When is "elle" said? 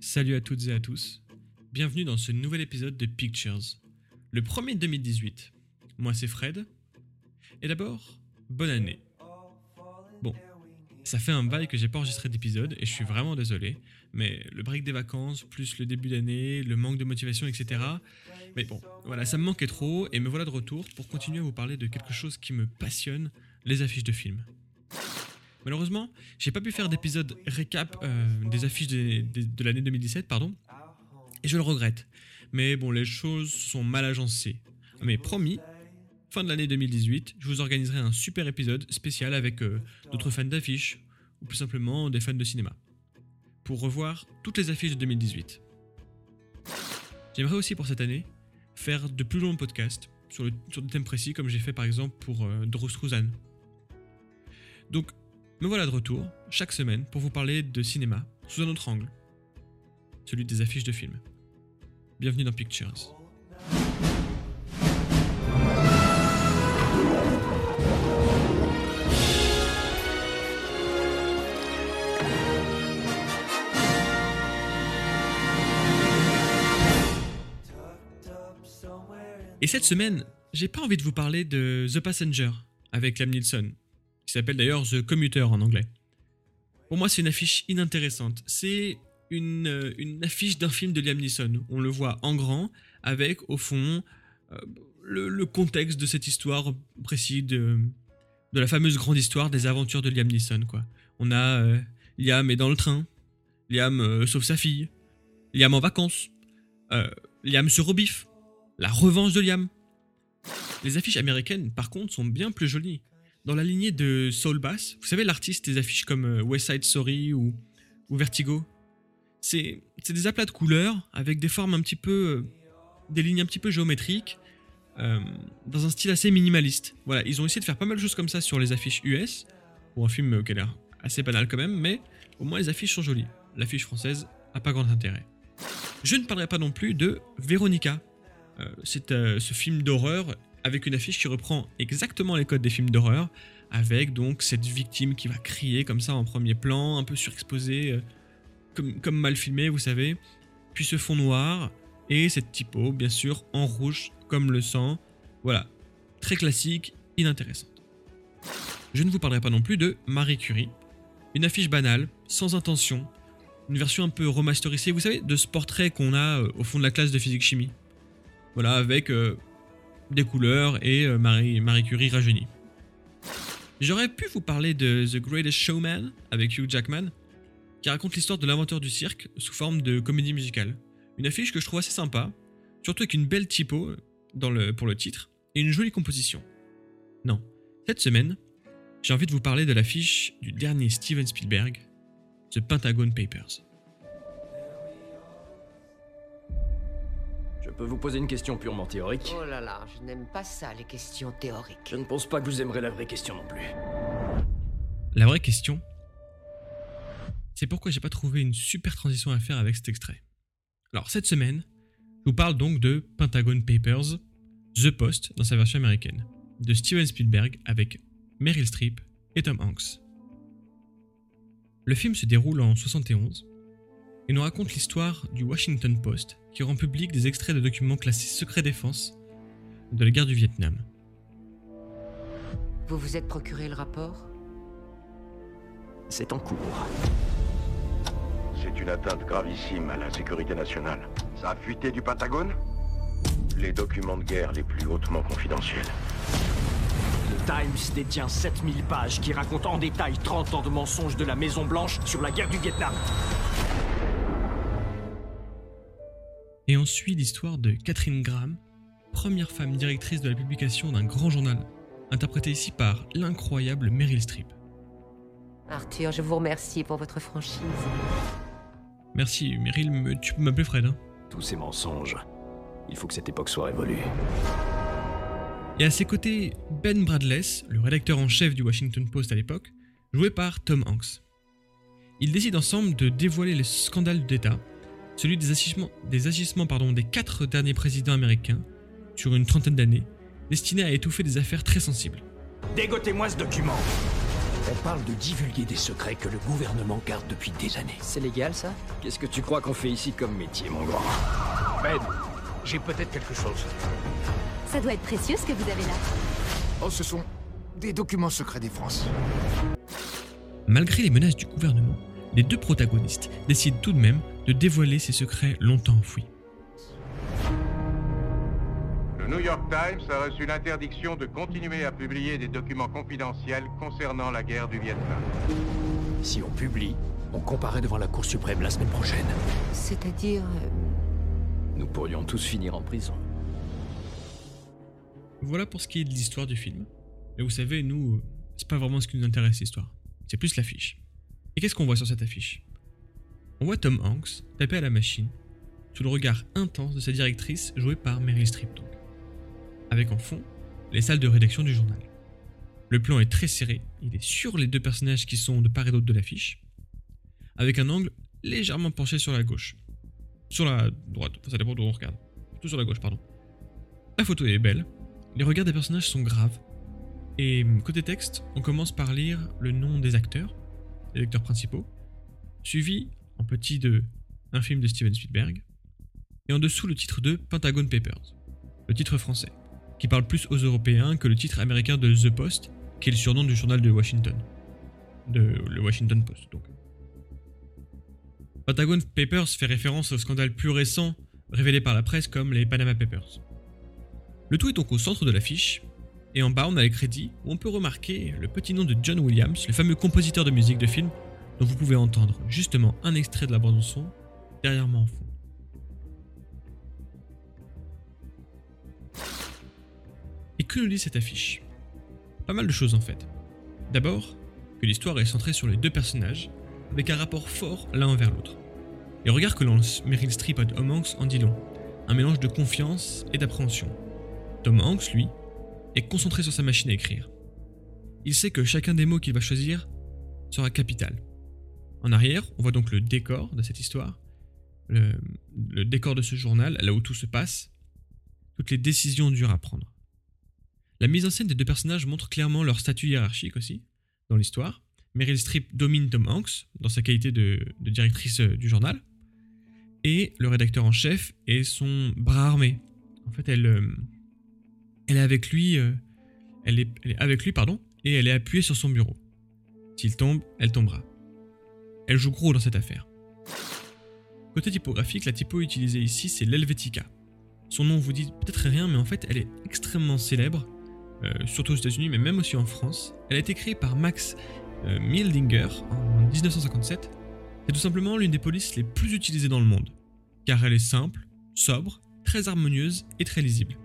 453.48-453.66, 455.08-455.16, 456.64-456.80, 458.14-458.26, 460.58-460.72, 462.08-462.18, 469.28-469.38, 473.28-473.36, 480.64-480.72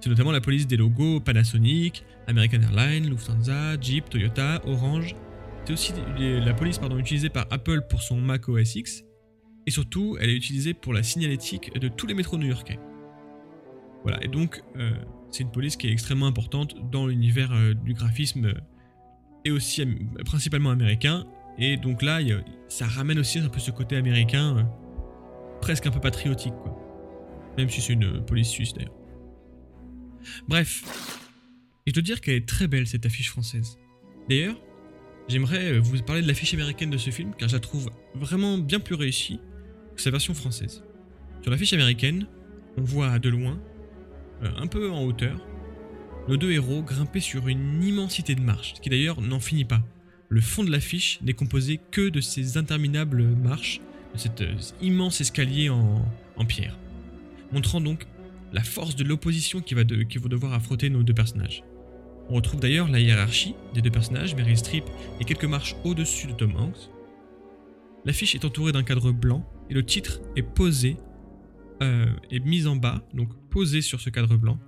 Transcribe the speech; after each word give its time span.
C'est 0.00 0.10
notamment 0.10 0.32
la 0.32 0.40
police 0.40 0.66
des 0.66 0.76
logos 0.76 1.20
Panasonic, 1.20 2.04
American 2.26 2.60
Airlines, 2.62 3.08
Lufthansa, 3.08 3.80
Jeep, 3.80 4.08
Toyota, 4.08 4.62
Orange. 4.66 5.16
C'est 5.64 5.72
aussi 5.72 5.92
la 6.18 6.54
police 6.54 6.80
utilisée 6.98 7.28
par 7.28 7.46
Apple 7.50 7.82
pour 7.90 8.00
son 8.00 8.16
Mac 8.16 8.48
OS 8.48 8.76
X. 8.76 9.04
Et 9.66 9.70
surtout, 9.70 10.16
elle 10.20 10.30
est 10.30 10.34
utilisée 10.34 10.72
pour 10.72 10.94
la 10.94 11.02
signalétique 11.02 11.78
de 11.78 11.88
tous 11.88 12.06
les 12.06 12.14
métros 12.14 12.38
new-yorkais. 12.38 12.78
Voilà, 14.02 14.22
et 14.24 14.28
donc, 14.28 14.62
euh, 14.76 14.90
c'est 15.30 15.42
une 15.42 15.50
police 15.50 15.76
qui 15.76 15.88
est 15.88 15.92
extrêmement 15.92 16.26
importante 16.26 16.74
dans 16.90 17.06
l'univers 17.06 17.52
euh, 17.52 17.74
du 17.74 17.92
graphisme 17.92 18.46
euh, 18.46 18.54
et 19.44 19.50
aussi 19.50 19.84
principalement 20.24 20.70
américain. 20.70 21.26
Et 21.58 21.76
donc 21.76 22.02
là, 22.02 22.20
ça 22.68 22.86
ramène 22.86 23.18
aussi 23.18 23.40
un 23.40 23.48
peu 23.48 23.58
ce 23.58 23.70
côté 23.70 23.96
américain, 23.96 24.70
presque 25.60 25.86
un 25.86 25.90
peu 25.90 26.00
patriotique, 26.00 26.54
quoi. 26.62 26.74
Même 27.58 27.68
si 27.68 27.80
c'est 27.80 27.94
une 27.94 28.24
police 28.24 28.48
suisse 28.48 28.72
d'ailleurs. 28.72 28.97
Bref, 30.48 30.84
je 31.86 31.92
dois 31.92 32.02
dire 32.02 32.20
qu'elle 32.20 32.34
est 32.34 32.48
très 32.48 32.68
belle 32.68 32.86
cette 32.86 33.06
affiche 33.06 33.30
française. 33.30 33.78
D'ailleurs, 34.28 34.60
j'aimerais 35.28 35.72
euh, 35.72 35.80
vous 35.80 36.02
parler 36.02 36.22
de 36.22 36.28
l'affiche 36.28 36.54
américaine 36.54 36.90
de 36.90 36.98
ce 36.98 37.10
film 37.10 37.32
car 37.38 37.48
je 37.48 37.54
la 37.54 37.60
trouve 37.60 37.90
vraiment 38.14 38.58
bien 38.58 38.80
plus 38.80 38.94
réussie 38.94 39.40
que 39.96 40.02
sa 40.02 40.10
version 40.10 40.34
française. 40.34 40.84
Sur 41.42 41.50
l'affiche 41.50 41.72
américaine, 41.72 42.26
on 42.76 42.82
voit 42.82 43.18
de 43.18 43.28
loin, 43.28 43.58
euh, 44.42 44.50
un 44.56 44.66
peu 44.66 44.90
en 44.90 45.02
hauteur, 45.04 45.40
nos 46.28 46.36
deux 46.36 46.52
héros 46.52 46.82
grimper 46.82 47.20
sur 47.20 47.48
une 47.48 47.82
immensité 47.82 48.34
de 48.34 48.42
marches, 48.42 48.74
qui 48.82 48.90
d'ailleurs 48.90 49.20
n'en 49.20 49.40
finit 49.40 49.64
pas. 49.64 49.82
Le 50.28 50.42
fond 50.42 50.62
de 50.62 50.70
l'affiche 50.70 51.20
n'est 51.22 51.32
composé 51.32 51.80
que 51.90 52.10
de 52.10 52.20
ces 52.20 52.58
interminables 52.58 53.22
marches, 53.22 53.80
de 54.12 54.18
cet 54.18 54.42
euh, 54.42 54.54
immense 54.82 55.20
escalier 55.20 55.70
en, 55.70 56.04
en 56.36 56.44
pierre, 56.44 56.76
montrant 57.50 57.80
donc 57.80 58.06
la 58.52 58.62
force 58.62 58.96
de 58.96 59.04
l'opposition 59.04 59.60
qui, 59.60 59.74
va 59.74 59.84
qui 59.84 60.18
vont 60.18 60.28
devoir 60.28 60.52
affronter 60.52 60.90
nos 60.90 61.02
deux 61.02 61.14
personnages. 61.14 61.62
On 62.30 62.34
retrouve 62.34 62.60
d'ailleurs 62.60 62.88
la 62.88 63.00
hiérarchie 63.00 63.54
des 63.74 63.80
deux 63.80 63.90
personnages, 63.90 64.34
Meryl 64.34 64.56
Streep 64.56 64.84
et 65.20 65.24
quelques 65.24 65.44
marches 65.44 65.76
au-dessus 65.84 66.26
de 66.26 66.32
Tom 66.32 66.54
Hanks. 66.56 66.90
L'affiche 68.04 68.34
est 68.34 68.44
entourée 68.44 68.72
d'un 68.72 68.82
cadre 68.82 69.12
blanc 69.12 69.46
et 69.70 69.74
le 69.74 69.84
titre 69.84 70.20
est 70.36 70.42
posé, 70.42 70.96
euh, 71.82 72.06
est 72.30 72.44
mis 72.44 72.66
en 72.66 72.76
bas, 72.76 73.02
donc 73.14 73.28
posé 73.50 73.80
sur 73.80 74.00
ce 74.00 74.10
cadre 74.10 74.36
blanc, 74.36 74.58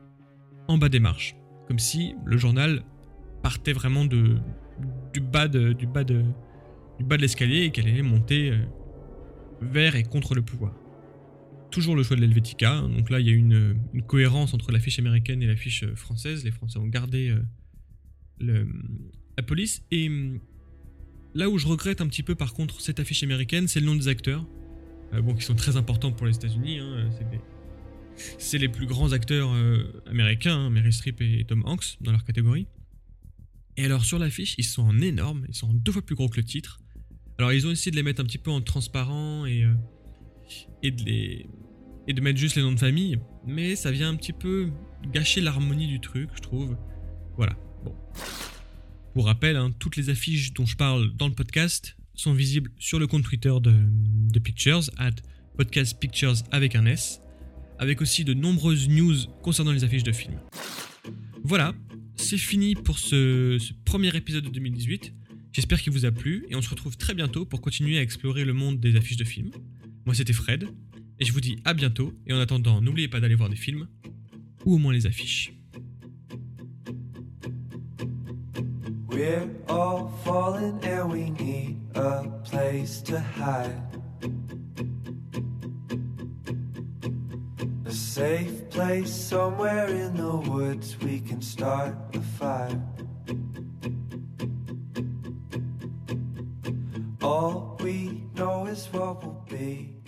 en 0.69 0.79
bas 0.79 0.89
des 0.89 1.01
marches, 1.01 1.37
comme 1.69 1.79
si 1.79 2.15
le 2.25 2.37
journal 2.39 2.83
partait 3.43 3.73
vraiment 3.73 4.05
du 4.05 4.41
bas 5.21 5.49
de, 5.49 5.73
du 5.73 5.87
bas 5.87 6.05
du 6.05 7.05
bas 7.05 7.17
de 7.17 7.23
l'escalier 7.23 7.65
et 7.65 7.71
qu'elle 7.71 7.89
allait 7.89 8.03
monter 8.03 8.51
euh, 8.51 8.59
vers 9.61 9.97
et 9.97 10.03
contre 10.03 10.35
le 10.35 10.43
pouvoir. 10.43 10.73
Toujours 11.71 11.95
le 11.95 12.03
choix 12.03 12.17
de 12.17 12.21
l'Helvetica, 12.21 12.79
hein, 12.79 12.89
donc 12.89 13.11
là 13.11 13.21
il 13.21 13.29
y 13.29 13.31
a 13.31 13.33
une, 13.33 13.77
cohérence 14.09 14.55
entre 14.55 14.73
l'affiche 14.73 14.99
américaine 14.99 15.41
et 15.43 15.47
l'affiche 15.47 15.85
euh, 15.85 15.95
française. 15.95 16.45
Les 16.45 16.51
Français 16.51 16.79
ont 16.79 16.87
gardé 16.89 17.33
euh, 18.41 18.65
la 19.37 19.43
police. 19.45 19.85
Et 19.93 20.09
hum, 20.09 20.41
là 21.35 21.49
où 21.49 21.59
je 21.59 21.69
regrette 21.69 22.01
un 22.01 22.09
petit 22.09 22.25
peu 22.25 22.35
par 22.35 22.55
contre 22.55 22.81
cette 22.81 22.99
affiche 22.99 23.23
américaine, 23.23 23.69
c'est 23.69 23.79
le 23.79 23.87
nom 23.87 23.95
des 23.95 24.09
acteurs, 24.09 24.45
euh, 25.13 25.23
bon, 25.23 25.35
qui 25.35 25.45
sont 25.45 25.55
très 25.55 25.77
importants 25.77 26.11
pour 26.11 26.27
les 26.27 26.35
États-Unis. 26.35 26.79
hein, 26.79 27.09
c'est 28.39 28.59
les 28.59 28.69
plus 28.69 28.87
grands 28.87 29.13
acteurs 29.13 29.51
américains, 30.07 30.57
hein, 30.57 30.71
Meryl 30.71 30.93
Streep 30.93 31.23
et 31.23 31.45
Tom 31.45 31.63
Hanks 31.65 31.97
dans 32.01 32.13
leur 32.13 32.25
catégorie. 32.25 32.67
Et 33.77 33.85
alors 33.85 34.05
sur 34.05 34.19
l'affiche, 34.19 34.57
ils 34.59 34.65
sont 34.65 34.83
en 34.83 35.01
énorme, 35.01 35.47
ils 35.49 35.55
sont 35.55 35.73
deux 35.73 35.93
fois 35.93 36.03
plus 36.03 36.17
gros 36.17 36.29
que 36.29 36.37
le 36.37 36.45
titre. 36.45 36.81
Alors 37.39 37.53
ils 37.53 37.67
ont 37.67 37.71
essayé 37.71 37.93
de 37.93 37.97
les 37.97 38.03
mettre 38.03 38.21
un 38.21 38.25
petit 38.25 38.37
peu 38.37 38.51
en 38.51 38.61
transparent 38.61 39.47
et, 39.47 39.65
et, 40.83 40.91
de, 40.91 41.03
les, 41.05 41.47
et 42.07 42.13
de 42.13 42.21
mettre 42.21 42.39
juste 42.39 42.57
les 42.57 42.63
noms 42.63 42.73
de 42.73 42.79
famille, 42.79 43.19
mais 43.47 43.77
ça 43.77 43.91
vient 43.91 44.09
un 44.09 44.17
petit 44.17 44.33
peu 44.33 44.71
gâcher 45.13 45.41
l'harmonie 45.41 45.87
du 45.87 46.01
truc, 46.01 46.31
je 46.35 46.41
trouve. 46.41 46.77
Voilà, 47.37 47.57
bon. 47.85 47.95
Pour 49.15 49.27
rappel, 49.27 49.57
hein, 49.57 49.73
toutes 49.79 49.97
les 49.97 50.11
affiches 50.11 50.53
dont 50.53 50.67
je 50.67 50.77
parle 50.77 51.13
dans 51.17 51.29
le 51.29 51.35
podcast 51.35 51.97
sont 52.15 52.33
visibles 52.33 52.71
sur 52.79 52.99
le 52.99 53.07
compte 53.07 53.25
Twitter 53.25 53.53
de, 53.61 54.39
Pictures, 54.39 54.91
at 54.99 55.11
podcast 55.57 55.99
Pictures 55.99 56.37
avec 56.53 56.75
un 56.75 56.87
S, 56.87 57.21
avec 57.79 58.03
aussi 58.03 58.25
de 58.25 58.35
nombreuses 58.35 58.89
news 58.89 59.17
concernant 59.43 59.73
les 59.73 59.85
affiches 59.85 60.03
de 60.03 60.13
films. 60.13 60.39
Voilà, 61.43 61.75
c'est 62.17 62.39
fini 62.39 62.75
pour 62.75 62.99
ce 62.99 63.59
premier 63.85 64.15
épisode 64.15 64.45
de 64.45 64.51
2018. 64.51 65.15
J'espère 65.53 65.83
qu'il 65.83 65.93
vous 65.93 66.05
a 66.05 66.13
plu 66.13 66.47
et 66.49 66.55
on 66.55 66.63
se 66.63 66.71
retrouve 66.71 66.97
très 66.97 67.15
bientôt 67.15 67.45
pour 67.45 67.61
continuer 67.61 67.99
à 67.99 68.03
explorer 68.03 68.45
le 68.45 68.53
monde 68.53 68.79
des 68.79 68.97
affiches 68.97 69.17
de 69.17 69.25
films. 69.25 69.51
Moi 70.11 70.17
c'était 70.17 70.33
Fred 70.33 70.67
et 71.21 71.25
je 71.25 71.33
vous 71.33 71.41
dis 71.41 71.61
à 71.65 71.73
bientôt 71.73 72.13
et 72.27 72.33
en 72.33 72.41
attendant 72.41 72.81
n'oubliez 72.81 73.07
pas 73.07 73.21
d'aller 73.21 73.37
voir 73.37 73.49
des 73.49 73.55
films 73.55 73.87
ou 74.65 74.75
au 74.75 74.79
moins 74.79 74.93
les 74.93 75.07
affiches. 75.07 75.53
We're 79.09 79.47
all 79.69 80.09
falling 80.25 80.85
and 80.85 81.13
we 81.13 81.31
need 81.31 81.77
a 81.95 82.25
place 82.43 83.01
to 83.05 83.21
hide. 83.21 83.71
A 87.87 87.93
safe 87.93 88.69
place 88.71 89.13
somewhere 89.13 89.87
in 89.91 90.17
the 90.17 90.51
woods 90.51 90.97
we 91.05 91.21
can 91.21 91.41
start 91.41 91.95
a 92.17 92.21
fire. 92.21 92.83
All 97.23 97.79
we 97.81 98.25
know 98.35 98.67
is 98.67 98.89
what 98.93 99.23
will 99.23 99.47
be. 99.49 100.00